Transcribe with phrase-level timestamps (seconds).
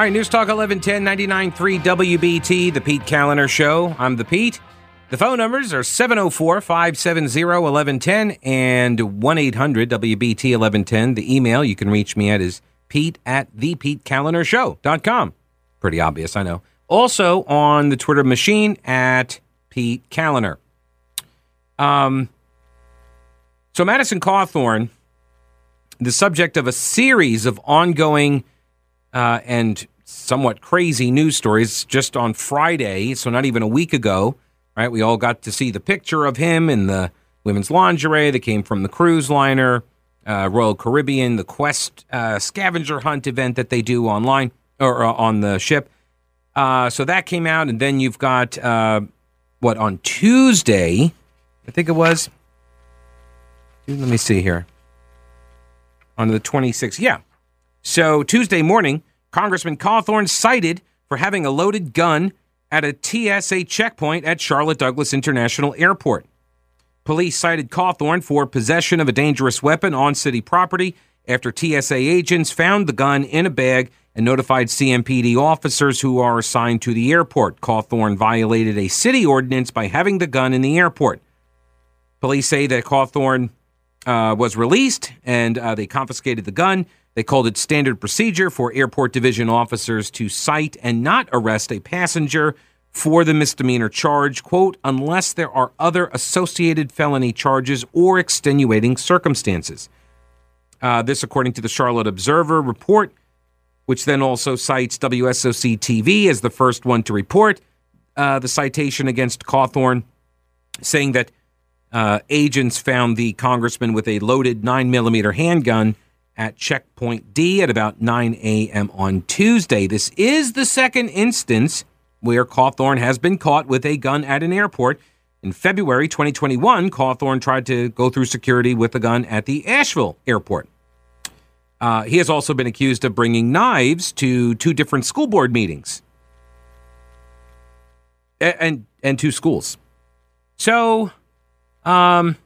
[0.00, 1.04] All right, News Talk 1110
[1.52, 3.94] 99.3 WBT, the Pete Kaliner Show.
[3.98, 4.58] I'm the Pete.
[5.10, 11.16] The phone numbers are 704 570 1110 and 1 800 WBT 1110.
[11.16, 15.34] The email you can reach me at is pete at thepetekalinershow.com.
[15.80, 16.62] Pretty obvious, I know.
[16.88, 19.38] Also on the Twitter machine at
[19.68, 20.56] Pete Kaliner.
[21.78, 22.30] Um,
[23.74, 24.88] so Madison Cawthorn,
[25.98, 28.44] the subject of a series of ongoing
[29.12, 34.36] uh, and somewhat crazy news stories just on Friday, so not even a week ago,
[34.76, 34.88] right?
[34.90, 37.12] We all got to see the picture of him in the
[37.44, 39.84] women's lingerie that came from the cruise liner,
[40.26, 45.12] uh, Royal Caribbean, the Quest uh, scavenger hunt event that they do online or uh,
[45.12, 45.88] on the ship.
[46.54, 49.00] Uh, so that came out, and then you've got uh,
[49.60, 51.12] what on Tuesday,
[51.66, 52.28] I think it was.
[53.86, 54.66] Let me see here.
[56.18, 57.18] On the 26th, yeah.
[57.82, 62.32] So Tuesday morning, Congressman Cawthorn cited for having a loaded gun
[62.70, 66.26] at a TSA checkpoint at Charlotte Douglas International Airport.
[67.04, 70.94] Police cited Cawthorn for possession of a dangerous weapon on city property
[71.26, 76.38] after TSA agents found the gun in a bag and notified CMPD officers who are
[76.38, 77.60] assigned to the airport.
[77.60, 81.22] Cawthorn violated a city ordinance by having the gun in the airport.
[82.20, 83.50] Police say that Cawthorn
[84.06, 86.86] uh, was released and uh, they confiscated the gun.
[87.14, 91.80] They called it standard procedure for airport division officers to cite and not arrest a
[91.80, 92.54] passenger
[92.90, 99.88] for the misdemeanor charge, quote, unless there are other associated felony charges or extenuating circumstances.
[100.82, 103.12] Uh, this, according to the Charlotte Observer report,
[103.86, 107.60] which then also cites WSOC TV as the first one to report
[108.16, 110.04] uh, the citation against Cawthorn,
[110.80, 111.30] saying that
[111.92, 115.96] uh, agents found the congressman with a loaded 9mm handgun
[116.36, 118.90] at checkpoint D at about 9 a.m.
[118.94, 119.86] on Tuesday.
[119.86, 121.84] This is the second instance
[122.20, 125.00] where Cawthorn has been caught with a gun at an airport.
[125.42, 130.16] In February 2021, Cawthorn tried to go through security with a gun at the Asheville
[130.26, 130.68] airport.
[131.80, 136.02] Uh, he has also been accused of bringing knives to two different school board meetings
[138.40, 139.78] and and, and two schools.
[140.58, 141.10] So,
[141.84, 142.36] um,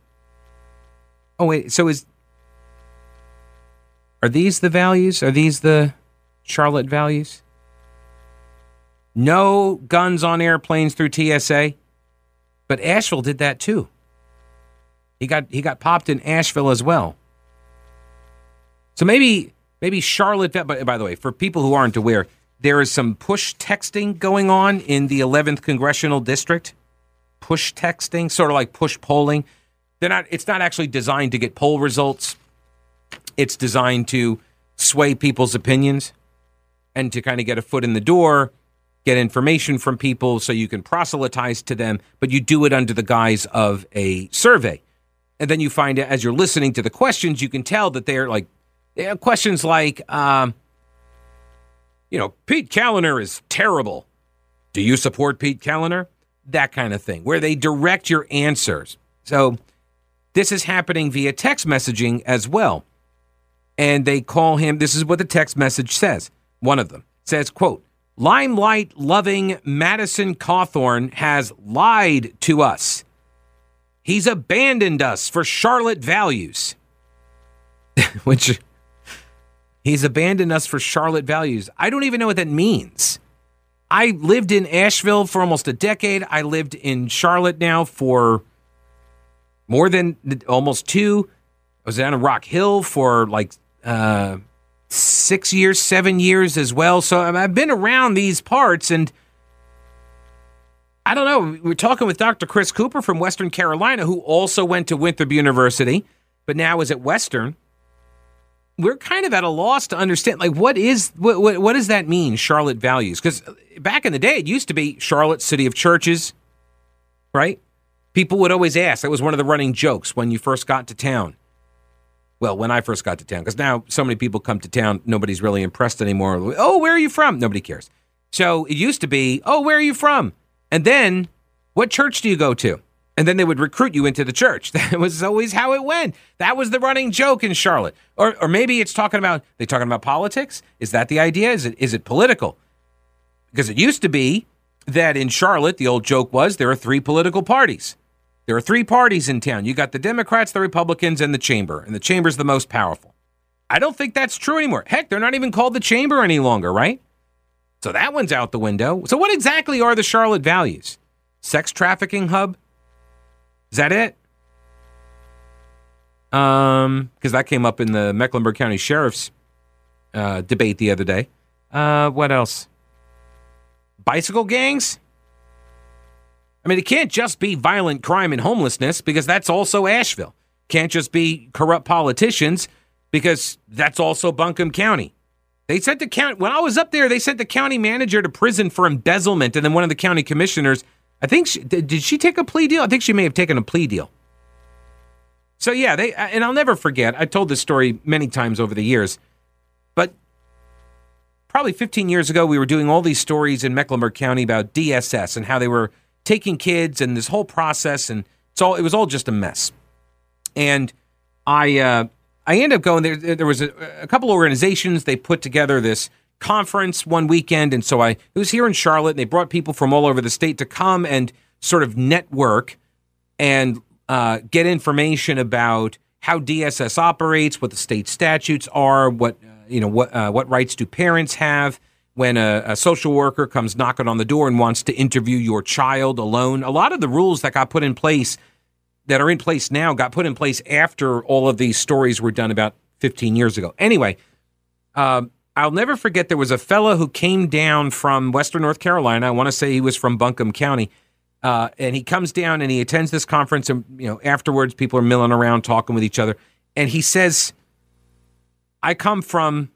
[1.38, 2.06] oh wait, so is
[4.22, 5.22] are these the values?
[5.22, 5.92] Are these the
[6.42, 7.42] Charlotte values?
[9.14, 11.74] No guns on airplanes through TSA.
[12.66, 13.88] But Asheville did that too.
[15.20, 17.16] He got he got popped in Asheville as well.
[18.94, 22.26] So maybe maybe Charlotte but by the way, for people who aren't aware,
[22.60, 26.74] there is some push texting going on in the 11th congressional district.
[27.44, 29.44] Push texting, sort of like push polling.
[30.00, 32.36] They're not it's not actually designed to get poll results
[33.36, 34.40] it's designed to
[34.76, 36.12] sway people's opinions
[36.94, 38.52] and to kind of get a foot in the door,
[39.04, 42.94] get information from people so you can proselytize to them, but you do it under
[42.94, 44.80] the guise of a survey.
[45.40, 48.28] And then you find as you're listening to the questions, you can tell that they're
[48.28, 48.46] like
[48.94, 50.54] they have questions like, um,
[52.10, 54.06] you know, Pete Kaliner is terrible.
[54.72, 56.06] Do you support Pete Kaliner?
[56.46, 58.98] That kind of thing, where they direct your answers.
[59.24, 59.56] So
[60.34, 62.84] this is happening via text messaging as well.
[63.78, 66.30] And they call him this is what the text message says.
[66.60, 67.84] One of them says quote
[68.16, 73.04] limelight loving madison cawthorn has lied to us.
[74.02, 76.76] He's abandoned us for charlotte values.
[78.24, 78.60] Which
[79.82, 81.70] he's abandoned us for charlotte values.
[81.78, 83.18] I don't even know what that means
[83.90, 88.42] i lived in asheville for almost a decade i lived in charlotte now for
[89.66, 90.16] more than
[90.48, 91.28] almost two
[91.84, 93.52] I was down in Rock Hill for like
[93.84, 94.38] uh,
[94.88, 97.02] six years, seven years as well.
[97.02, 99.12] So I've been around these parts and.
[101.06, 101.60] I don't know.
[101.62, 102.46] We're talking with Dr.
[102.46, 106.06] Chris Cooper from Western Carolina, who also went to Winthrop University,
[106.46, 107.56] but now is at Western.
[108.76, 111.86] We're kind of at a loss to understand, like, what is what what, what does
[111.88, 113.20] that mean, Charlotte values?
[113.20, 113.42] Because
[113.78, 116.32] back in the day, it used to be Charlotte, city of churches,
[117.32, 117.60] right?
[118.14, 119.02] People would always ask.
[119.02, 121.36] That was one of the running jokes when you first got to town
[122.44, 125.00] well, when I first got to town, because now so many people come to town,
[125.06, 126.54] nobody's really impressed anymore.
[126.58, 127.38] Oh, where are you from?
[127.38, 127.88] Nobody cares.
[128.32, 130.34] So it used to be, oh, where are you from?
[130.70, 131.28] And then,
[131.72, 132.82] what church do you go to?
[133.16, 134.72] And then they would recruit you into the church.
[134.90, 136.14] That was always how it went.
[136.38, 137.94] That was the running joke in Charlotte.
[138.16, 140.62] Or, or maybe it's talking about they talking about politics.
[140.80, 141.52] Is that the idea?
[141.52, 142.58] Is it is it political?
[143.50, 144.46] Because it used to be
[144.86, 147.96] that in Charlotte, the old joke was there are three political parties.
[148.46, 149.64] There are three parties in town.
[149.64, 153.14] You got the Democrats, the Republicans, and the Chamber, and the Chamber's the most powerful.
[153.70, 154.84] I don't think that's true anymore.
[154.86, 157.00] Heck, they're not even called the Chamber any longer, right?
[157.82, 159.02] So that one's out the window.
[159.06, 160.98] So what exactly are the Charlotte values?
[161.40, 162.56] Sex trafficking hub?
[163.74, 164.16] Is that it?
[166.32, 169.32] Um, because that came up in the Mecklenburg County Sheriff's
[170.14, 171.28] uh, debate the other day.
[171.72, 172.68] Uh, what else?
[174.04, 175.00] Bicycle gangs?
[176.64, 180.36] I mean, it can't just be violent crime and homelessness because that's also Asheville.
[180.68, 182.68] Can't just be corrupt politicians
[183.10, 185.16] because that's also Buncombe County.
[185.66, 187.08] They sent the county when I was up there.
[187.08, 190.22] They sent the county manager to prison for embezzlement, and then one of the county
[190.22, 190.84] commissioners.
[191.22, 192.82] I think she, did she take a plea deal?
[192.82, 194.10] I think she may have taken a plea deal.
[195.58, 197.18] So yeah, they and I'll never forget.
[197.18, 199.18] I told this story many times over the years,
[199.94, 200.12] but
[201.48, 205.36] probably 15 years ago, we were doing all these stories in Mecklenburg County about DSS
[205.36, 205.90] and how they were
[206.24, 209.72] taking kids and this whole process, and it's all it was all just a mess.
[210.54, 210.92] And
[211.46, 212.08] I uh,
[212.46, 213.16] I ended up going there.
[213.16, 213.70] There was a,
[214.02, 216.10] a couple organizations they put together this
[216.44, 219.72] conference one weekend, and so I it was here in Charlotte, and they brought people
[219.72, 222.78] from all over the state to come and sort of network
[223.38, 223.80] and
[224.10, 229.80] uh, get information about how DSS operates, what the state statutes are, what uh, you
[229.80, 231.80] know, what uh, what rights do parents have
[232.12, 235.62] when a, a, social worker comes knocking on the door and wants to interview your
[235.62, 236.62] child alone.
[236.62, 238.36] A lot of the rules that got put in place
[239.06, 242.30] that are in place now got put in place after all of these stories were
[242.30, 243.74] done about 15 years ago.
[243.78, 244.16] Anyway,
[244.94, 249.26] um, I'll never forget there was a fellow who came down from Western North Carolina.
[249.28, 250.90] I want to say he was from Buncombe County.
[251.42, 254.98] Uh, and he comes down and he attends this conference and you know afterwards people
[254.98, 256.38] are milling around talking with each other
[256.74, 257.52] and he says
[258.82, 259.70] i come from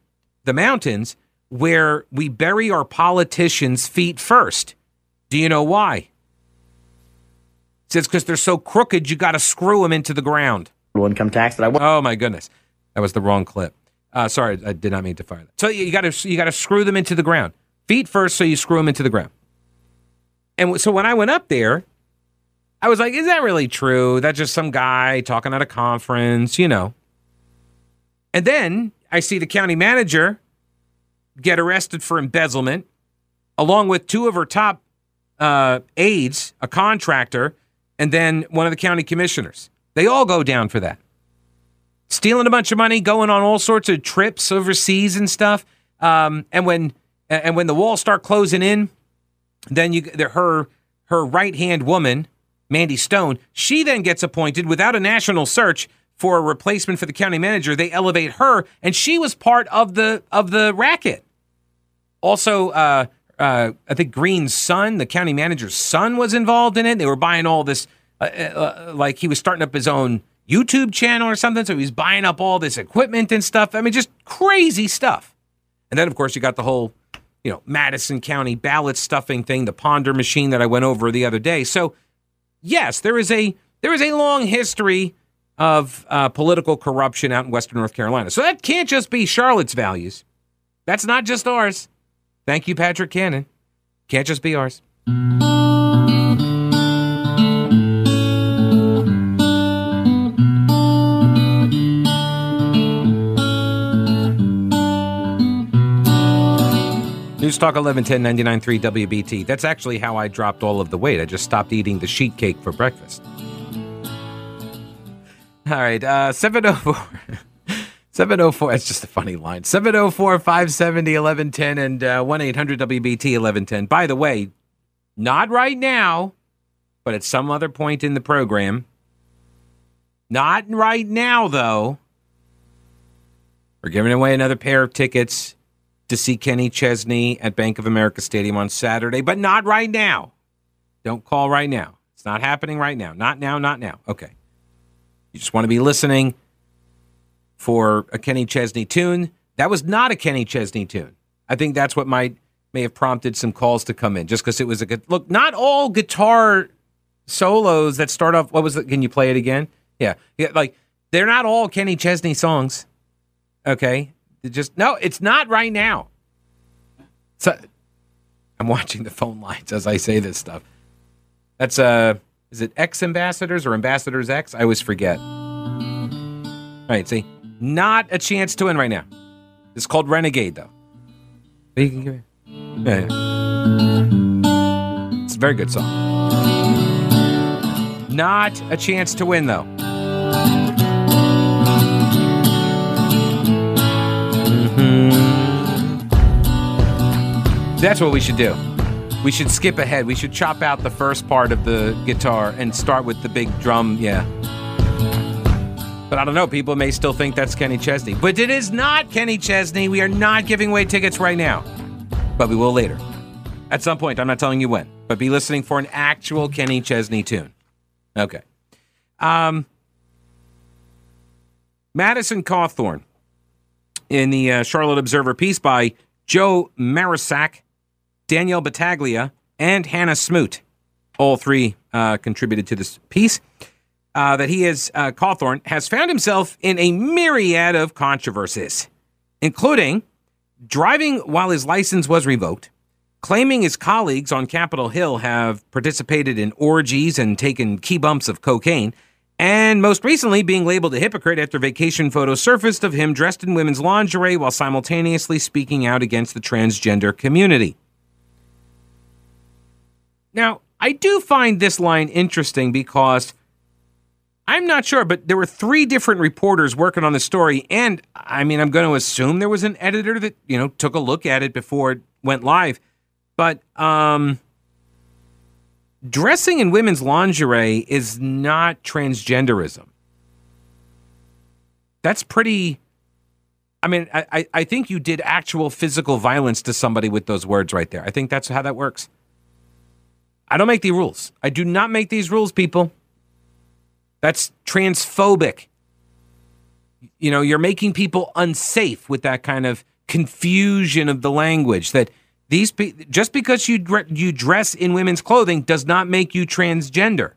[0.45, 1.15] the mountains
[1.51, 4.77] where we bury our politicians feet first
[5.29, 6.09] do you know why He
[7.91, 10.71] says because they're so crooked, you got to screw them into the ground.
[10.97, 11.83] Income tax that I want.
[11.83, 12.49] Oh my goodness,
[12.95, 13.75] that was the wrong clip.
[14.13, 15.61] Uh, sorry, I did not mean to fire that.
[15.61, 17.53] So you got to you got to screw them into the ground.
[17.87, 19.31] Feet first, so you screw them into the ground.
[20.57, 21.85] And so when I went up there,
[22.83, 24.21] I was like, "Is that really true?
[24.21, 26.95] That's just some guy talking at a conference, you know?"
[28.35, 30.41] And then I see the county manager
[31.41, 32.87] get arrested for embezzlement,
[33.57, 34.83] along with two of her top
[35.39, 37.55] uh, aides, a contractor
[37.99, 39.71] and then one of the county commissioners.
[39.95, 40.99] They all go down for that.
[42.11, 45.65] Stealing a bunch of money, going on all sorts of trips overseas and stuff.
[46.01, 46.93] Um, and when
[47.29, 48.89] and when the walls start closing in,
[49.69, 50.69] then you her
[51.07, 52.27] her right hand woman,
[52.71, 57.13] Mandy Stone, she then gets appointed without a national search for a replacement for the
[57.13, 57.77] county manager.
[57.77, 61.25] They elevate her, and she was part of the of the racket.
[62.21, 63.07] Also, uh,
[63.39, 66.99] uh, I think Greene's son, the county manager's son, was involved in it.
[66.99, 67.87] They were buying all this,
[68.21, 71.65] uh, uh, like he was starting up his own YouTube channel or something.
[71.65, 73.75] So he's buying up all this equipment and stuff.
[73.75, 75.35] I mean, just crazy stuff.
[75.91, 76.93] And then, of course, you got the whole,
[77.45, 81.25] you know, Madison County ballot stuffing thing, the Ponder machine that I went over the
[81.25, 81.65] other day.
[81.65, 81.95] So,
[82.61, 85.15] yes, there is a there is a long history
[85.59, 88.31] of uh, political corruption out in Western North Carolina.
[88.31, 90.25] So that can't just be Charlotte's values.
[90.87, 91.89] That's not just ours.
[92.47, 93.47] Thank you, Patrick Cannon.
[94.09, 94.81] Can't just be ours.
[107.49, 109.47] News Talk 1110 99.3 WBT.
[109.47, 111.19] That's actually how I dropped all of the weight.
[111.19, 113.23] I just stopped eating the sheet cake for breakfast.
[115.67, 116.95] All right, uh, 704.
[118.11, 119.65] 704, it's just a funny line.
[119.65, 123.87] 704 570 1110 and uh, 1 800 WBT 1110.
[123.87, 124.51] By the way,
[125.17, 126.35] not right now,
[127.03, 128.85] but at some other point in the program.
[130.29, 131.97] Not right now, though.
[133.83, 135.55] We're giving away another pair of tickets
[136.09, 140.33] to see Kenny Chesney at Bank of America Stadium on Saturday, but not right now.
[141.05, 141.99] Don't call right now.
[142.15, 143.13] It's not happening right now.
[143.13, 144.01] Not now, not now.
[144.09, 144.33] Okay.
[145.33, 146.35] You just want to be listening
[147.57, 149.31] for a Kenny Chesney tune.
[149.57, 151.17] That was not a Kenny Chesney tune.
[151.49, 152.37] I think that's what might
[152.73, 155.31] may have prompted some calls to come in, just because it was a good look.
[155.31, 156.69] Not all guitar
[157.27, 158.53] solos that start off.
[158.53, 158.89] What was it?
[158.89, 159.69] Can you play it again?
[159.99, 160.49] Yeah, yeah.
[160.55, 160.77] Like
[161.11, 162.87] they're not all Kenny Chesney songs.
[163.67, 164.13] Okay,
[164.45, 164.97] just no.
[165.01, 166.09] It's not right now.
[167.39, 167.59] So
[168.59, 170.63] I'm watching the phone lines as I say this stuff.
[171.59, 172.15] That's uh,
[172.51, 174.55] is it X ambassadors or ambassadors X?
[174.55, 175.19] I always forget.
[176.89, 177.27] All right, see.
[177.61, 179.05] Not a chance to win right now.
[179.75, 180.71] It's called Renegade, though.
[181.75, 182.23] But you can give it.
[182.47, 183.07] Yeah, yeah.
[185.25, 185.85] It's a very good song.
[188.09, 189.65] Not a chance to win, though.
[197.81, 198.57] That's what we should do.
[199.25, 200.07] We should skip ahead.
[200.07, 203.49] We should chop out the first part of the guitar and start with the big
[203.61, 203.97] drum.
[204.01, 204.25] Yeah.
[206.11, 206.47] But I don't know.
[206.47, 208.15] People may still think that's Kenny Chesney.
[208.15, 209.89] But it is not Kenny Chesney.
[209.89, 211.63] We are not giving away tickets right now.
[212.37, 212.99] But we will later.
[213.71, 214.19] At some point.
[214.19, 214.89] I'm not telling you when.
[215.07, 217.53] But be listening for an actual Kenny Chesney tune.
[218.17, 218.41] Okay.
[219.21, 219.67] Um,
[221.95, 223.03] Madison Cawthorn
[224.09, 225.93] in the uh, Charlotte Observer piece by
[226.27, 227.61] Joe Marusak,
[228.29, 230.61] Danielle Battaglia, and Hannah Smoot.
[231.19, 233.41] All three uh, contributed to this piece
[234.15, 238.89] uh, that he has, uh, Cawthorn, has found himself in a myriad of controversies,
[239.41, 240.03] including
[240.67, 242.71] driving while his license was revoked,
[243.21, 248.41] claiming his colleagues on Capitol Hill have participated in orgies and taken key bumps of
[248.41, 248.95] cocaine,
[249.39, 253.55] and most recently being labeled a hypocrite after vacation photos surfaced of him dressed in
[253.55, 257.77] women's lingerie while simultaneously speaking out against the transgender community.
[260.33, 263.35] Now, I do find this line interesting because
[264.49, 268.45] I'm not sure, but there were three different reporters working on the story, and I
[268.45, 271.27] mean, I'm going to assume there was an editor that you know took a look
[271.27, 272.81] at it before it went live.
[273.37, 274.41] But um,
[276.09, 279.87] dressing in women's lingerie is not transgenderism.
[282.01, 282.81] That's pretty.
[283.83, 287.73] I mean, I, I think you did actual physical violence to somebody with those words
[287.73, 288.03] right there.
[288.03, 289.09] I think that's how that works.
[290.51, 291.33] I don't make the rules.
[291.43, 292.93] I do not make these rules, people.
[294.21, 295.67] That's transphobic.
[297.19, 302.11] You know, you're making people unsafe with that kind of confusion of the language that
[302.49, 307.33] these pe- just because you you dress in women's clothing does not make you transgender.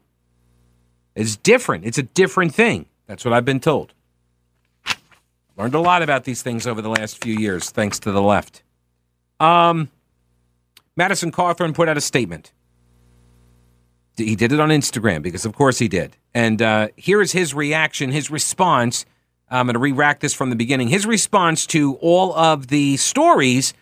[1.16, 1.86] It's different.
[1.86, 2.86] It's a different thing.
[3.08, 3.94] That's what I've been told.
[5.58, 8.64] Learned a lot about these things over the last few years, thanks to the left.
[9.40, 9.90] Um,
[10.96, 12.54] Madison Cawthorn put out a statement.
[14.26, 16.18] He did it on Instagram because, of course, he did.
[16.34, 19.06] And uh, here is his reaction, his response.
[19.50, 20.88] I'm going to re rack this from the beginning.
[20.88, 23.74] His response to all of the stories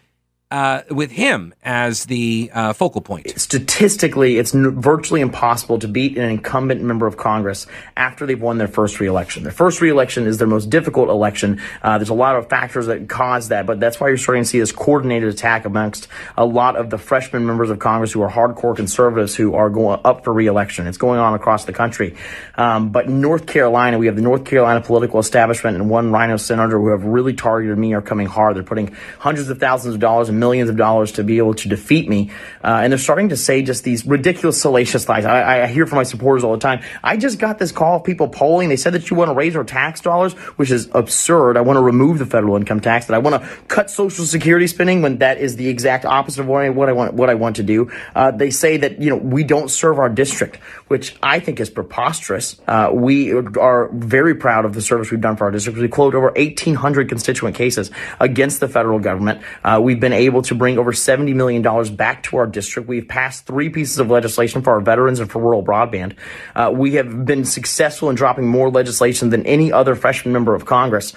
[0.51, 3.39] uh, with him as the uh, focal point.
[3.39, 8.67] Statistically, it's virtually impossible to beat an incumbent member of Congress after they've won their
[8.67, 9.43] first reelection.
[9.43, 11.61] Their first reelection is their most difficult election.
[11.83, 14.49] Uh, there's a lot of factors that cause that, but that's why you're starting to
[14.49, 18.31] see this coordinated attack amongst a lot of the freshman members of Congress who are
[18.31, 20.87] hardcore conservatives who are going up for reelection.
[20.87, 22.15] It's going on across the country.
[22.55, 26.37] Um, but in North Carolina, we have the North Carolina political establishment and one RINO
[26.37, 28.55] senator who have really targeted me are coming hard.
[28.55, 31.69] They're putting hundreds of thousands of dollars and millions of dollars to be able to
[31.69, 32.31] defeat me.
[32.63, 35.25] Uh, and they're starting to say just these ridiculous, salacious lies.
[35.25, 36.81] I, I, hear from my supporters all the time.
[37.03, 38.69] I just got this call of people polling.
[38.69, 41.58] They said that you want to raise our tax dollars, which is absurd.
[41.58, 43.05] I want to remove the federal income tax.
[43.08, 46.48] That I want to cut Social Security spending when that is the exact opposite of
[46.48, 47.13] what I, what I want.
[47.13, 47.91] What I want to do.
[48.15, 51.69] Uh, they say that you know we don't serve our district, which I think is
[51.69, 52.60] preposterous.
[52.67, 55.77] Uh, we are very proud of the service we've done for our district.
[55.77, 59.41] We quote over 1,800 constituent cases against the federal government.
[59.63, 61.62] Uh, we've been able to bring over $70 million
[61.96, 62.89] back to our district.
[62.89, 66.15] We've passed three pieces of legislation for our veterans and for rural broadband.
[66.55, 70.65] Uh, we have been successful in dropping more legislation than any other freshman member of
[70.65, 71.13] Congress.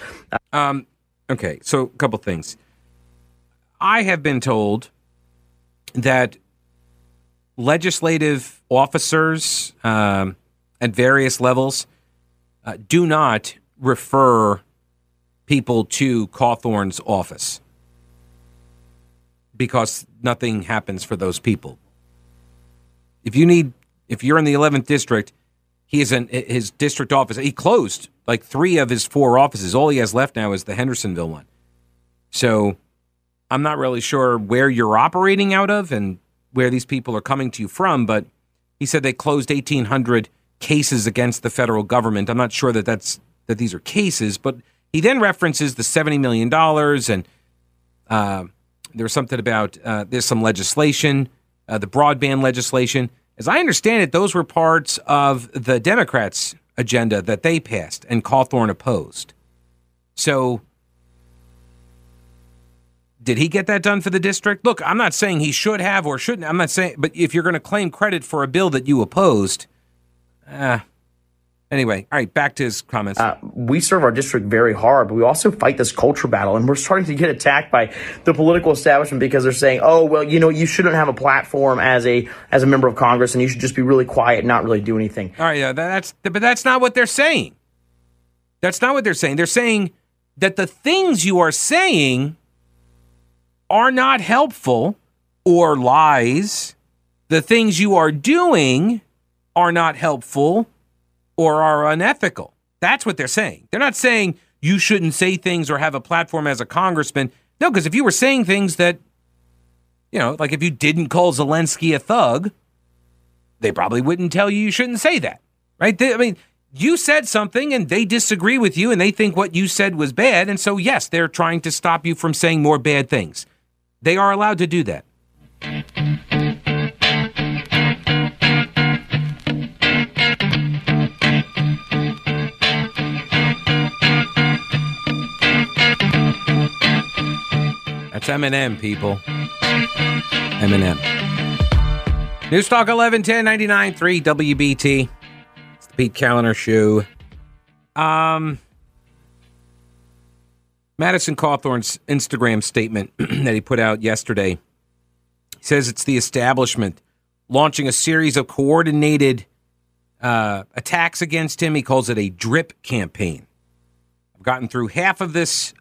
[0.53, 0.87] Um,
[1.31, 2.59] okay, so a couple things.
[3.81, 4.91] I have been told
[5.95, 6.37] that
[7.57, 10.37] legislative officers um,
[10.81, 11.87] at various levels
[12.65, 14.61] uh, do not refer
[15.47, 17.61] people to Cawthorn's office
[19.57, 21.79] because nothing happens for those people.
[23.25, 23.73] If you need,
[24.09, 25.33] if you're in the 11th district,
[25.85, 27.37] he is in his district office.
[27.37, 29.75] He closed like three of his four offices.
[29.75, 31.47] All he has left now is the Hendersonville one.
[32.31, 32.77] So
[33.51, 36.19] I'm not really sure where you're operating out of and
[36.53, 38.27] where these people are coming to you from, but
[38.79, 40.29] he said they closed 1,800
[40.59, 42.31] cases against the federal government.
[42.31, 44.57] I'm not sure that that's that these are cases, but
[44.93, 47.27] he then references the 70 million dollars and
[48.09, 48.45] uh,
[49.07, 51.29] something about uh, there's some legislation,
[51.69, 53.11] uh, the broadband legislation.
[53.39, 58.23] As I understand it, those were parts of the Democrats' agenda that they passed and
[58.23, 59.33] Cawthorn opposed.
[60.15, 60.61] So,
[63.23, 64.65] did he get that done for the district?
[64.65, 66.49] Look, I'm not saying he should have or shouldn't.
[66.49, 69.01] I'm not saying, but if you're going to claim credit for a bill that you
[69.01, 69.67] opposed,
[70.49, 70.81] uh,
[71.73, 73.19] Anyway, all right, back to his comments.
[73.19, 76.69] Uh, we serve our district very hard, but we also fight this culture battle, and
[76.69, 77.91] we're starting to get attacked by
[78.25, 81.81] the political establishment because they're saying, "Oh, well, you know, you shouldn't have a platform
[81.81, 84.49] as a as a member of Congress, and you should just be really quiet, and
[84.49, 87.57] not really do anything." All right, yeah, that's but that's not what they're saying.
[88.61, 89.37] That's not what they're saying.
[89.37, 89.93] They're saying
[90.37, 92.37] that the things you are saying
[93.73, 94.97] are not helpful
[95.45, 96.77] or lies,
[97.29, 99.01] the things you are doing
[99.57, 100.69] are not helpful
[101.37, 102.53] or are unethical.
[102.81, 103.69] That's what they're saying.
[103.71, 107.33] They're not saying you shouldn't say things or have a platform as a congressman.
[107.61, 108.99] No, because if you were saying things that,
[110.13, 112.51] you know, like if you didn't call Zelensky a thug,
[113.61, 115.41] they probably wouldn't tell you you shouldn't say that,
[115.81, 115.97] right?
[115.97, 116.37] They, I mean,
[116.75, 120.13] you said something and they disagree with you and they think what you said was
[120.13, 120.51] bad.
[120.51, 123.47] And so, yes, they're trying to stop you from saying more bad things.
[124.03, 125.05] They are allowed to do that.
[138.13, 139.17] That's Eminem, people.
[140.61, 140.99] Eminem.
[142.51, 143.45] News Talk 1110
[143.95, 145.09] 99.3 WBT.
[145.77, 147.05] It's the Pete Kaliner Show.
[148.01, 148.59] Um,
[151.03, 154.57] Madison Cawthorn's Instagram statement that he put out yesterday
[155.61, 157.03] says it's the establishment
[157.49, 159.45] launching a series of coordinated
[160.21, 161.75] uh, attacks against him.
[161.75, 163.49] He calls it a drip campaign.
[164.37, 165.75] I've gotten through half of this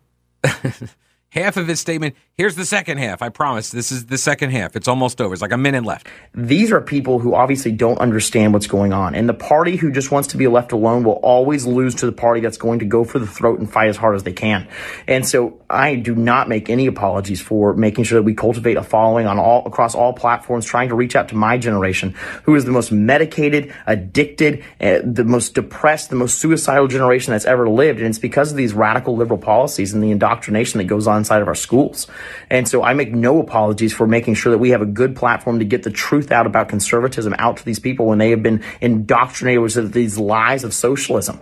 [1.30, 2.16] half of his statement.
[2.42, 3.22] Here's the second half.
[3.22, 3.70] I promise.
[3.70, 4.76] This is the second half.
[4.76, 5.32] It's almost over.
[5.32, 6.08] It's like a minute left.
[6.34, 9.14] These are people who obviously don't understand what's going on.
[9.14, 12.12] And the party who just wants to be left alone will always lose to the
[12.12, 14.68] party that's going to go for the throat and fight as hard as they can.
[15.08, 18.82] And so I do not make any apologies for making sure that we cultivate a
[18.82, 22.66] following on all across all platforms, trying to reach out to my generation, who is
[22.66, 28.00] the most medicated, addicted, uh, the most depressed, the most suicidal generation that's ever lived.
[28.00, 31.44] And it's because of these radical liberal policies and the indoctrination that goes on inside
[31.44, 32.08] of our schools.
[32.50, 35.60] And so I make no apologies for making sure that we have a good platform
[35.60, 38.64] to get the truth out about conservatism out to these people when they have been
[38.82, 41.40] indoctrinated with these lies of socialism.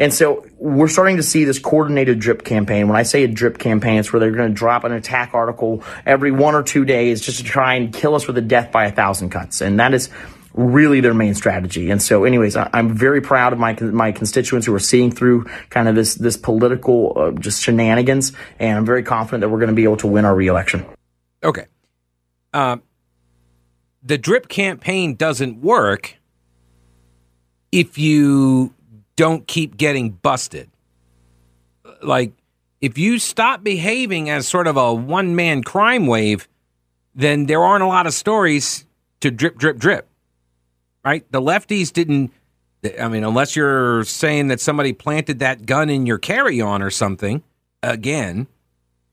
[0.00, 2.88] And so we're starting to see this coordinated drip campaign.
[2.88, 5.84] When I say a drip campaign, it's where they're going to drop an attack article
[6.06, 8.86] every one or two days just to try and kill us with a death by
[8.86, 9.60] a thousand cuts.
[9.60, 10.08] And that is
[10.54, 11.90] really their main strategy.
[11.90, 15.44] And so, anyways, I, am very proud of my my constituents who are seeing through
[15.70, 19.70] kind of this this political uh, just shenanigans, and I'm very confident that we're going
[19.70, 20.84] to be able to win our reelection.
[21.42, 21.66] Okay,
[22.52, 22.78] uh,
[24.02, 26.16] the drip campaign doesn't work
[27.70, 28.74] if you
[29.16, 30.70] don't keep getting busted.
[32.02, 32.32] Like
[32.80, 36.48] if you stop behaving as sort of a one man crime wave,
[37.14, 38.84] then there aren't a lot of stories
[39.20, 40.08] to drip, drip, drip
[41.04, 41.24] right?
[41.30, 42.32] The lefties didn't.
[43.00, 47.44] I mean, unless you're saying that somebody planted that gun in your carry-on or something,
[47.82, 48.48] again,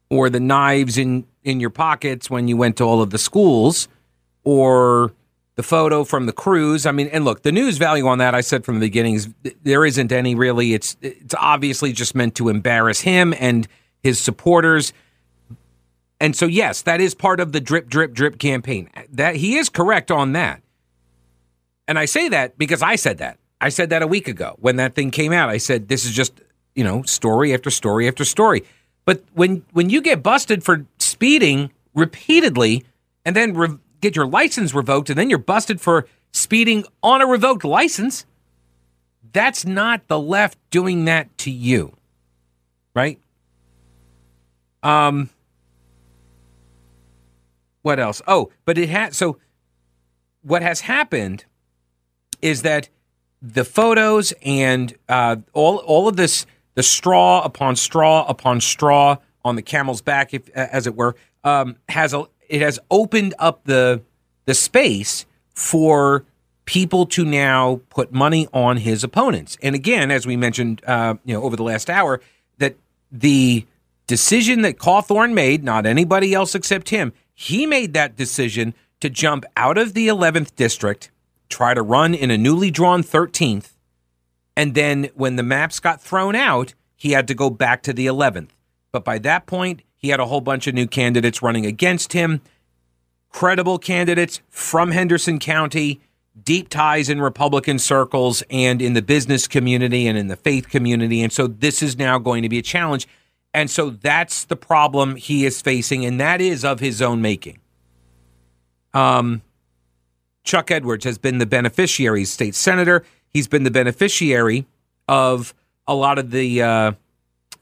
[0.10, 3.88] or the knives in in your pockets when you went to all of the schools,
[4.44, 5.14] or
[5.56, 6.86] the photo from the cruise.
[6.86, 9.30] I mean, and look, the news value on that I said from the beginning is
[9.64, 10.74] there isn't any really.
[10.74, 13.68] It's it's obviously just meant to embarrass him and
[14.02, 14.94] his supporters.
[16.22, 18.90] And so yes, that is part of the drip drip drip campaign.
[19.12, 20.62] That he is correct on that.
[21.90, 23.40] And I say that because I said that.
[23.60, 25.50] I said that a week ago when that thing came out.
[25.50, 26.40] I said this is just,
[26.76, 28.64] you know, story after story after story.
[29.06, 32.86] But when when you get busted for speeding repeatedly
[33.26, 37.26] and then re- get your license revoked and then you're busted for speeding on a
[37.26, 38.24] revoked license,
[39.34, 41.98] that's not the left doing that to you.
[42.94, 43.20] Right?
[44.84, 45.32] Um
[47.82, 48.22] what else?
[48.28, 49.40] Oh, but it had so
[50.44, 51.46] what has happened
[52.42, 52.90] is that
[53.42, 59.56] the photos and uh, all all of this, the straw upon straw upon straw on
[59.56, 64.02] the camel's back, if as it were, um, has a it has opened up the
[64.46, 66.26] the space for
[66.66, 69.58] people to now put money on his opponents.
[69.62, 72.22] And again, as we mentioned, uh, you know, over the last hour,
[72.60, 72.76] that
[73.12, 73.66] the
[74.06, 79.46] decision that Cawthorn made, not anybody else except him, he made that decision to jump
[79.58, 81.10] out of the 11th district
[81.50, 83.74] try to run in a newly drawn 13th.
[84.56, 88.08] And then when the maps got thrown out, he had to go back to the
[88.08, 88.50] 11th.
[88.92, 92.42] But by that point, he had a whole bunch of new candidates running against him,
[93.30, 96.02] credible candidates from Henderson County,
[96.44, 101.22] deep ties in Republican circles and in the business community and in the faith community.
[101.22, 103.08] And so this is now going to be a challenge.
[103.54, 107.60] And so that's the problem he is facing, and that is of his own making.
[108.94, 109.42] Um,
[110.44, 113.04] Chuck Edwards has been the beneficiary, state senator.
[113.30, 114.66] He's been the beneficiary
[115.08, 115.54] of
[115.88, 116.92] a lot of the uh,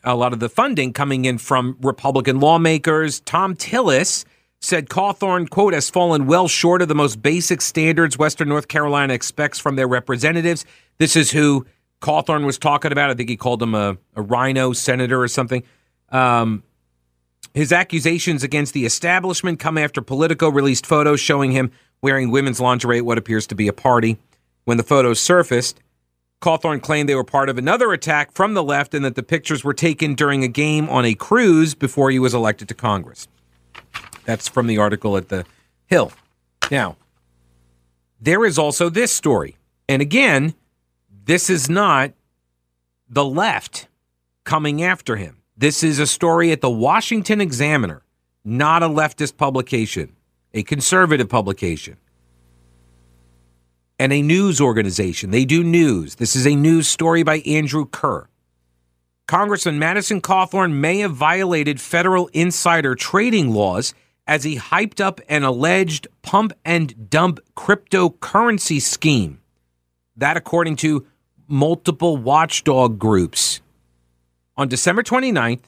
[0.04, 3.20] a lot of the funding coming in from Republican lawmakers.
[3.22, 4.26] Thom Tillis
[4.62, 9.14] said Cawthorn, quote, has fallen well short of the most basic standards Western North Carolina
[9.14, 10.66] expects from their representatives.
[10.98, 11.66] This is who
[12.02, 13.10] Cawthorn was talking about.
[13.10, 15.64] I think he called him a, a RINO senator or something.
[16.10, 16.64] Um,
[17.54, 23.00] His accusations against the establishment come after Politico released photos showing him wearing women's lingerie
[23.00, 24.18] at what appears to be a party.
[24.66, 25.80] When the photos surfaced,
[26.42, 29.64] Cawthorn claimed they were part of another attack from the left and that the pictures
[29.64, 33.28] were taken during a game on a cruise before he was elected to Congress.
[34.26, 35.46] That's from the article at the
[35.88, 36.12] Hill.
[36.70, 36.98] Now,
[38.20, 39.58] there is also this story.
[39.88, 40.54] And again,
[41.26, 42.12] this is not
[43.10, 43.88] the left
[44.44, 45.38] coming after him.
[45.56, 48.04] This is a story at the Washington Examiner,
[48.44, 50.17] not a leftist publication,
[50.54, 51.98] a conservative publication
[54.00, 55.32] and a news organization.
[55.32, 56.16] They do news.
[56.16, 58.28] This is a news story by Andrew Kerr.
[59.28, 63.94] Congressman Madison Cawthorn may have violated federal insider trading laws
[64.26, 69.42] as he hyped up an alleged pump and dump cryptocurrency scheme.
[70.16, 71.06] That, according to
[71.48, 73.62] multiple watchdog groups.
[74.56, 75.62] On December 29th,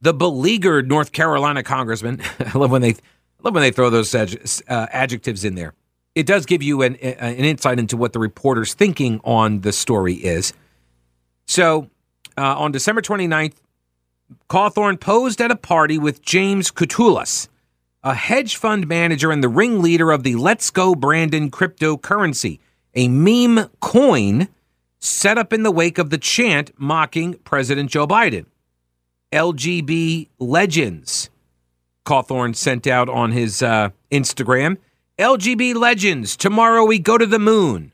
[0.00, 2.96] the beleaguered North Carolina congressman, I love when they,
[3.44, 5.74] love when they throw those uh, adjectives in there
[6.14, 10.14] it does give you an, an insight into what the reporter's thinking on the story
[10.14, 10.52] is.
[11.46, 11.90] So
[12.38, 13.54] uh, on December 29th,
[14.48, 17.48] Cawthorn posed at a party with James Koutoulas,
[18.02, 22.60] a hedge fund manager and the ringleader of the Let's Go Brandon cryptocurrency,
[22.94, 24.48] a meme coin
[25.00, 28.46] set up in the wake of the chant mocking President Joe Biden.
[29.32, 31.28] LGB Legends,
[32.04, 34.76] Cawthorn sent out on his uh, Instagram.
[35.18, 36.36] LGB Legends.
[36.36, 37.92] Tomorrow we go to the moon.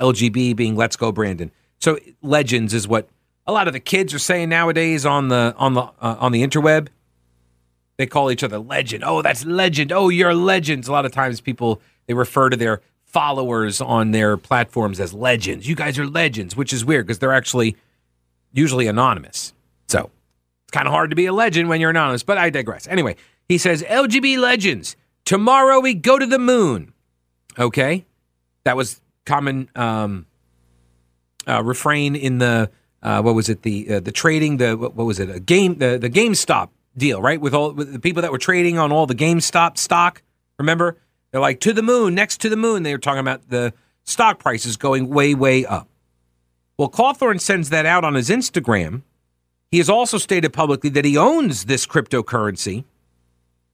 [0.00, 1.50] LGB being Let's Go Brandon.
[1.80, 3.08] So Legends is what
[3.46, 6.46] a lot of the kids are saying nowadays on the on the uh, on the
[6.46, 6.88] interweb.
[7.96, 9.02] They call each other legend.
[9.04, 9.90] Oh, that's legend.
[9.90, 10.86] Oh, you're legends.
[10.86, 15.66] A lot of times people they refer to their followers on their platforms as legends.
[15.66, 17.76] You guys are legends, which is weird because they're actually
[18.52, 19.52] usually anonymous.
[19.88, 20.10] So
[20.68, 22.86] it's kind of hard to be a legend when you're anonymous, but I digress.
[22.88, 23.16] Anyway,
[23.48, 24.96] he says LGB legends.
[25.24, 26.92] Tomorrow we go to the moon.
[27.58, 28.04] Okay,
[28.64, 30.26] that was common um,
[31.46, 32.70] uh, refrain in the
[33.02, 35.96] uh, what was it the uh, the trading the what, was it a game the
[35.98, 39.14] the GameStop deal right with all with the people that were trading on all the
[39.14, 40.22] GameStop stock.
[40.58, 40.98] Remember,
[41.30, 42.82] they're like to the moon, next to the moon.
[42.82, 43.72] They were talking about the
[44.04, 45.88] stock prices going way way up.
[46.76, 49.02] Well, Cawthorn sends that out on his Instagram.
[49.70, 52.84] He has also stated publicly that he owns this cryptocurrency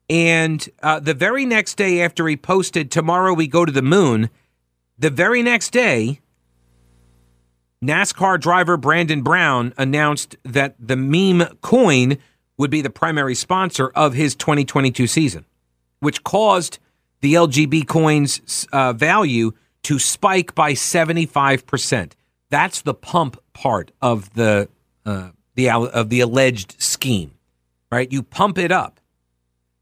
[0.09, 4.28] and uh, the very next day after he posted, Tomorrow we go to the moon,
[4.98, 6.20] the very next day,
[7.83, 12.18] NASCAR driver Brandon Brown announced that the meme coin
[12.57, 15.44] would be the primary sponsor of his 2022 season,
[16.00, 16.78] which caused
[17.20, 19.52] the LGB coin's uh, value
[19.83, 22.12] to spike by 75%.
[22.50, 24.68] That's the pump part of the
[25.04, 27.33] uh, the of the alleged scheme,
[27.90, 28.11] right?
[28.11, 29.01] You pump it up.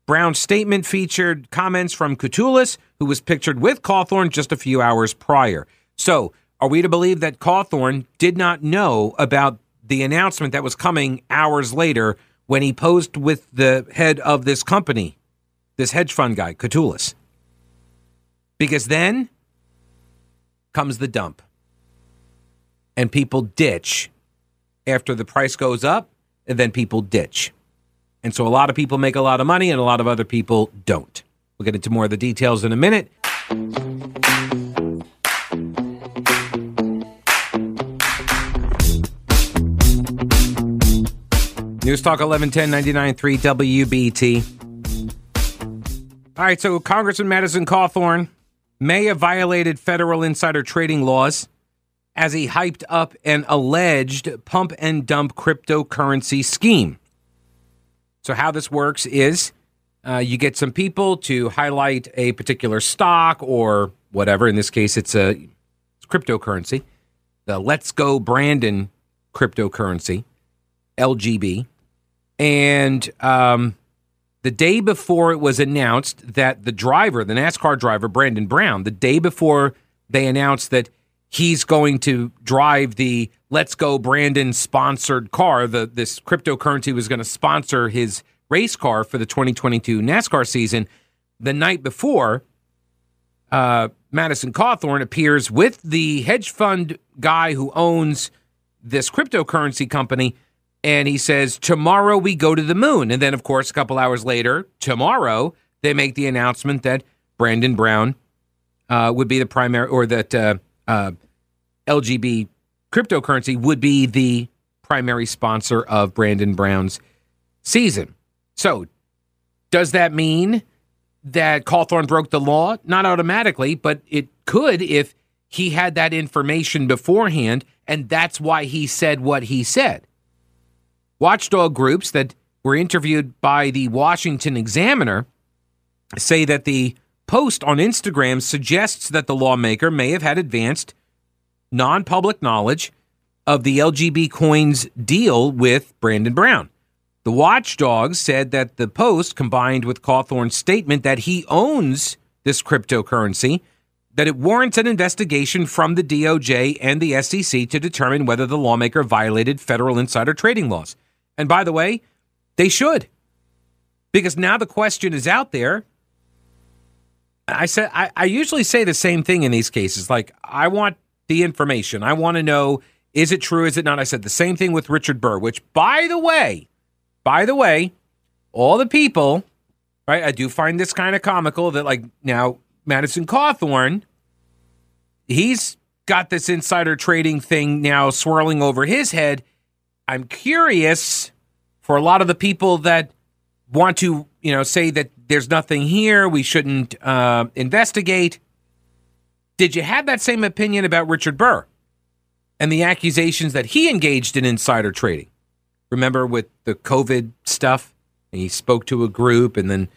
[0.06, 5.14] Brown's statement featured comments from Koutoulas, who was pictured with Cawthorn just a few hours
[5.14, 5.66] prior.
[5.96, 10.76] So, are we to believe that Cawthorn did not know about the announcement that was
[10.76, 15.18] coming hours later when he posed with the head of this company,
[15.76, 17.14] this hedge fund guy, Koutoulas?
[18.58, 19.28] Because then
[20.72, 21.42] comes the dump.
[22.96, 24.11] And people ditch
[24.86, 26.10] after the price goes up,
[26.46, 27.52] and then people ditch.
[28.22, 30.06] And so a lot of people make a lot of money and a lot of
[30.06, 31.22] other people don't.
[31.58, 33.10] We'll get into more of the details in a minute.
[41.84, 44.44] News Talk 1110 99.3 WBT.
[46.38, 48.28] All right, so Congressman Madison Cawthorn
[48.78, 51.48] may have violated federal insider trading laws
[52.14, 56.98] as he hyped up an alleged pump and dump cryptocurrency scheme.
[58.22, 59.52] So, how this works is
[60.06, 64.46] uh, you get some people to highlight a particular stock or whatever.
[64.46, 66.82] In this case, it's a it's cryptocurrency,
[67.46, 68.90] the Let's Go Brandon
[69.32, 70.24] cryptocurrency,
[70.98, 71.66] LGB.
[72.38, 73.76] And um,
[74.42, 78.90] the day before it was announced that the driver, the NASCAR driver, Brandon Brown, the
[78.90, 79.74] day before
[80.10, 80.90] they announced that
[81.32, 85.66] he's going to drive the Let's Go Brandon sponsored car.
[85.66, 90.86] The this cryptocurrency was going to sponsor his race car for the 2022 NASCAR season.
[91.40, 92.44] The night before,
[93.50, 98.30] uh, Madison Cawthorn appears with the hedge fund guy who owns
[98.82, 100.36] this cryptocurrency company,
[100.84, 103.98] and he says, "Tomorrow we go to the moon." And then, of course, a couple
[103.98, 107.02] hours later, tomorrow they make the announcement that
[107.38, 108.16] Brandon Brown
[108.88, 110.56] uh, would be the primary, or that uh,
[110.88, 111.12] uh
[111.86, 112.48] LGB
[112.92, 114.48] cryptocurrency would be the
[114.82, 117.00] primary sponsor of Brandon Brown's
[117.62, 118.14] season.
[118.56, 118.86] So,
[119.70, 120.62] Does that mean
[121.24, 122.76] that Cawthorn broke the law?
[122.84, 125.14] Not automatically, but it could if
[125.48, 130.06] he had that information beforehand, and that's why he said what he said.
[131.18, 135.26] Watchdog groups that were interviewed by the Washington Examiner
[136.18, 136.94] say that the
[137.26, 140.94] post on Instagram suggests that the lawmaker may have had advanced
[141.70, 142.92] non public knowledge
[143.46, 146.68] of the LGB coins deal with Brandon Brown.
[147.24, 153.60] The watchdogs said that the post, combined with Cawthorn's statement that he owns this cryptocurrency,
[154.14, 158.58] that it warrants an investigation from the DOJ and the SEC to determine whether the
[158.58, 160.96] lawmaker violated federal insider trading laws.
[161.38, 162.02] And by the way,
[162.56, 163.08] they should.
[164.12, 165.84] Because now the question is out there.
[167.52, 170.10] I said I, I usually say the same thing in these cases.
[170.10, 170.96] Like, I want
[171.28, 172.02] the information.
[172.02, 172.82] I want to know
[173.14, 173.66] is it true?
[173.66, 173.98] Is it not?
[173.98, 176.68] I said the same thing with Richard Burr, which, by the way,
[177.24, 177.92] by the way,
[178.52, 179.44] all the people,
[180.08, 180.24] right?
[180.24, 184.02] I do find this kind of comical that, like, now Madison Cawthorn,
[185.28, 189.42] he's got this insider trading thing now swirling over his head.
[190.08, 191.32] I'm curious
[191.80, 193.10] for a lot of the people that
[193.70, 198.38] want to, you know, say that there's nothing here, we shouldn't uh, investigate.
[199.56, 201.66] Did you have that same opinion about Richard Burr?
[202.62, 205.28] and the accusations that he engaged in insider trading.
[205.90, 207.92] Remember with the COVID stuff?
[208.30, 209.88] He spoke to a group and then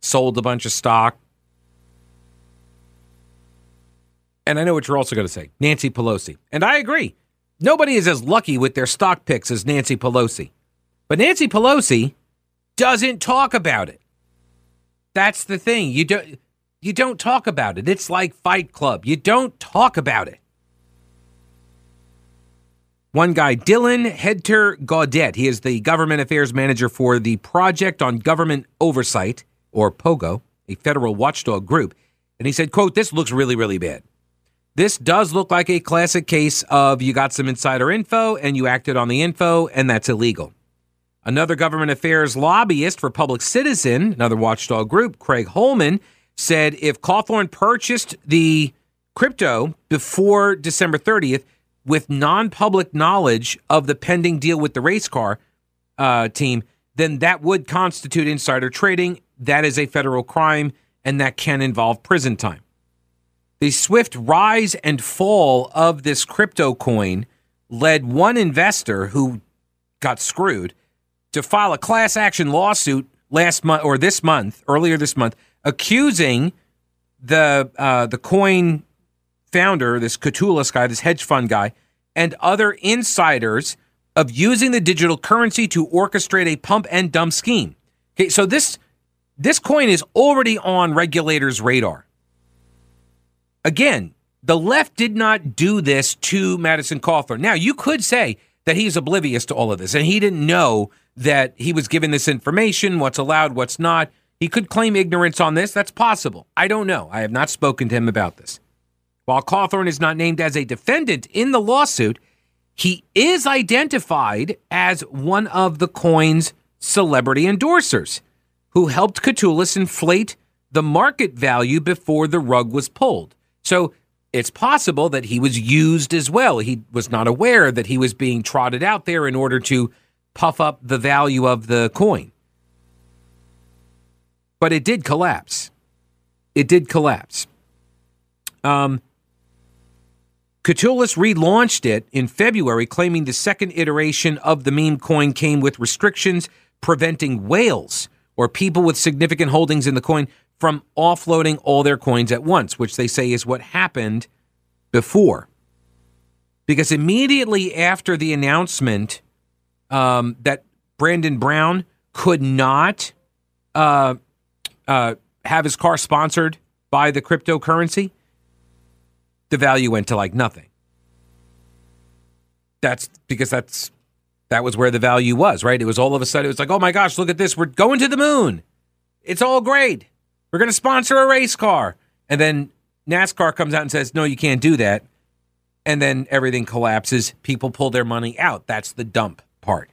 [0.00, 1.18] sold a bunch of stock.
[4.46, 6.38] And I know what you're also going to say Nancy Pelosi.
[6.50, 7.16] And I agree.
[7.60, 10.52] Nobody is as lucky with their stock picks as Nancy Pelosi.
[11.06, 12.14] But Nancy Pelosi
[12.76, 14.00] doesn't talk about it.
[15.14, 15.90] That's the thing.
[15.90, 16.38] You don't
[16.82, 17.88] you don't talk about it.
[17.88, 19.06] It's like Fight Club.
[19.06, 20.38] You don't talk about it.
[23.12, 28.66] One guy, Dylan Hedtler-Gaudette, he is the government affairs manager for the Project on Government
[28.80, 31.94] Oversight, or POGO, a federal watchdog group.
[32.40, 34.02] And he said, quote, this looks really, really bad.
[34.74, 38.66] This does look like a classic case of you got some insider info and you
[38.66, 40.52] acted on the info, and that's illegal.
[41.24, 46.00] Another government affairs lobbyist for Public Citizen, another watchdog group, Craig Holman,
[46.36, 48.72] said if Cawthorn purchased the
[49.14, 51.44] crypto before December 30th,
[51.86, 55.38] with non public knowledge of the pending deal with the race car
[55.98, 56.62] uh, team,
[56.96, 59.20] then that would constitute insider trading.
[59.38, 60.72] That is a federal crime,
[61.04, 62.60] and that can involve prison time.
[63.60, 67.26] The swift rise and fall of this crypto coin
[67.68, 69.40] led one investor who
[70.00, 70.74] got screwed
[71.34, 76.52] to file a class action lawsuit last month or this month, earlier this month, accusing
[77.20, 78.82] the uh, the coin
[79.52, 81.72] founder, this Koutoulas guy, this hedge fund guy,
[82.16, 83.76] and other insiders
[84.16, 87.76] of using the digital currency to orchestrate a pump and dump scheme.
[88.16, 88.78] Okay, so this
[89.36, 92.06] this coin is already on regulators' radar.
[93.64, 97.40] Again, the left did not do this to Madison Cawthorn.
[97.40, 100.90] Now, you could say that he's oblivious to all of this and he didn't know
[101.16, 104.10] that he was given this information, what's allowed, what's not.
[104.40, 105.72] He could claim ignorance on this.
[105.72, 106.46] That's possible.
[106.56, 107.08] I don't know.
[107.12, 108.60] I have not spoken to him about this.
[109.24, 112.18] While Cawthorn is not named as a defendant in the lawsuit,
[112.74, 118.20] he is identified as one of the coin's celebrity endorsers
[118.70, 120.36] who helped Koutoulas inflate
[120.70, 123.34] the market value before the rug was pulled.
[123.62, 123.94] So
[124.32, 126.58] it's possible that he was used as well.
[126.58, 129.92] He was not aware that he was being trotted out there in order to
[130.34, 132.32] puff up the value of the coin.
[134.60, 135.70] But it did collapse.
[136.54, 137.46] It did collapse.
[138.62, 139.00] Um,
[140.64, 145.78] Koutoulas relaunched it in February, claiming the second iteration of the meme coin came with
[145.78, 146.48] restrictions
[146.80, 150.26] preventing whales or people with significant holdings in the coin
[150.58, 154.26] from offloading all their coins at once, which they say is what happened
[154.90, 155.48] before.
[156.66, 159.20] Because immediately after the announcement
[159.90, 160.64] um, that
[160.98, 163.12] Brandon Brown could not
[163.74, 164.14] uh,
[164.86, 166.58] uh, have his car sponsored
[166.90, 168.12] by the cryptocurrency,
[169.50, 170.68] the value went to like nothing.
[172.80, 173.90] That's because that's
[174.50, 175.80] that was where the value was, right?
[175.80, 177.56] It was all of a sudden it was like, "Oh my gosh, look at this.
[177.56, 178.62] We're going to the moon.
[179.22, 180.06] It's all great.
[180.50, 181.96] We're going to sponsor a race car."
[182.28, 182.70] And then
[183.08, 185.04] NASCAR comes out and says, "No, you can't do that."
[185.86, 187.34] And then everything collapses.
[187.42, 188.66] People pull their money out.
[188.66, 189.90] That's the dump part.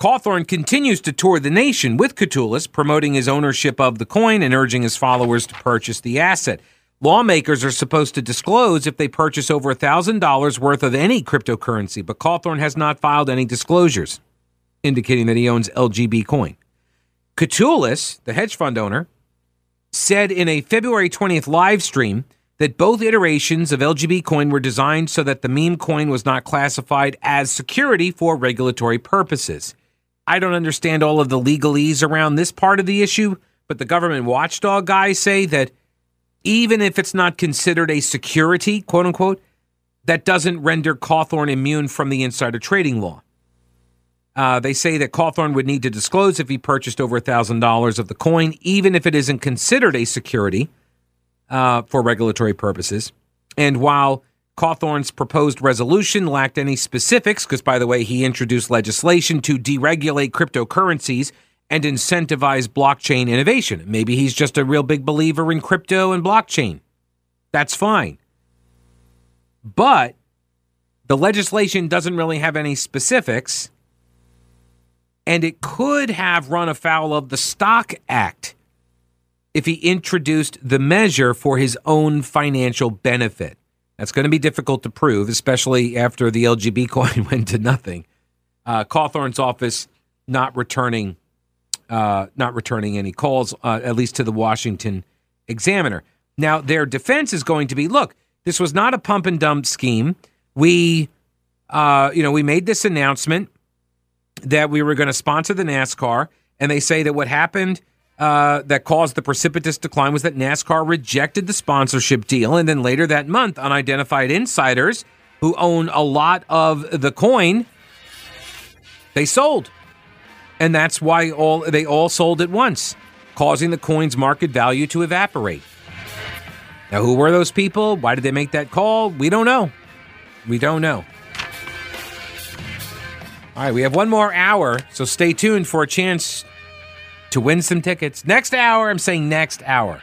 [0.00, 4.52] Cawthorn continues to tour the nation with Koutoulas, promoting his ownership of the coin and
[4.52, 6.60] urging his followers to purchase the asset.
[7.00, 12.18] Lawmakers are supposed to disclose if they purchase over $1,000 worth of any cryptocurrency, but
[12.18, 14.20] Cawthorn has not filed any disclosures
[14.82, 16.56] indicating that he owns LGB coin.
[17.36, 19.08] Koutoulas, the hedge fund owner,
[19.92, 22.24] said in a February 20th live stream
[22.58, 26.44] that both iterations of LGB coin were designed so that the meme coin was not
[26.44, 29.74] classified as security for regulatory purposes.
[30.26, 33.36] I don't understand all of the legalese around this part of the issue,
[33.66, 35.72] but the government watchdog guys say that
[36.44, 39.42] even if it's not considered a security, quote unquote,
[40.04, 43.22] that doesn't render Cawthorn immune from the insider trading law.
[44.36, 48.08] Uh, they say that Cawthorn would need to disclose if he purchased over $1,000 of
[48.08, 50.68] the coin, even if it isn't considered a security
[51.50, 53.12] uh, for regulatory purposes.
[53.56, 54.24] And while
[54.56, 60.30] Cawthorn's proposed resolution lacked any specifics, because, by the way, he introduced legislation to deregulate
[60.30, 61.32] cryptocurrencies
[61.70, 63.82] and incentivize blockchain innovation.
[63.86, 66.80] Maybe he's just a real big believer in crypto and blockchain.
[67.52, 68.18] That's fine.
[69.64, 70.14] But
[71.06, 73.70] the legislation doesn't really have any specifics
[75.26, 78.54] and it could have run afoul of the Stock Act
[79.54, 83.56] if he introduced the measure for his own financial benefit.
[83.96, 88.04] That's going to be difficult to prove, especially after the LGB coin went to nothing.
[88.66, 89.86] Uh, Cawthorn's office
[90.26, 91.16] not returning,
[91.88, 95.04] uh, not returning any calls, uh, at least to the Washington
[95.46, 96.02] Examiner.
[96.36, 99.66] Now, their defense is going to be: Look, this was not a pump and dump
[99.66, 100.16] scheme.
[100.54, 101.08] We,
[101.70, 103.50] uh, you know, we made this announcement
[104.42, 107.80] that we were going to sponsor the NASCAR, and they say that what happened
[108.18, 112.82] uh, that caused the precipitous decline was that NASCAR rejected the sponsorship deal, and then
[112.82, 115.04] later that month, unidentified insiders
[115.40, 117.66] who own a lot of the coin,
[119.14, 119.70] they sold,
[120.60, 122.94] and that's why all they all sold at once,
[123.34, 125.62] causing the coin's market value to evaporate.
[126.92, 127.96] Now, who were those people?
[127.96, 129.10] Why did they make that call?
[129.10, 129.72] We don't know.
[130.46, 131.04] We don't know.
[133.56, 136.44] All right, we have one more hour, so stay tuned for a chance
[137.34, 138.24] to win some tickets.
[138.24, 140.00] Next hour, I'm saying next hour.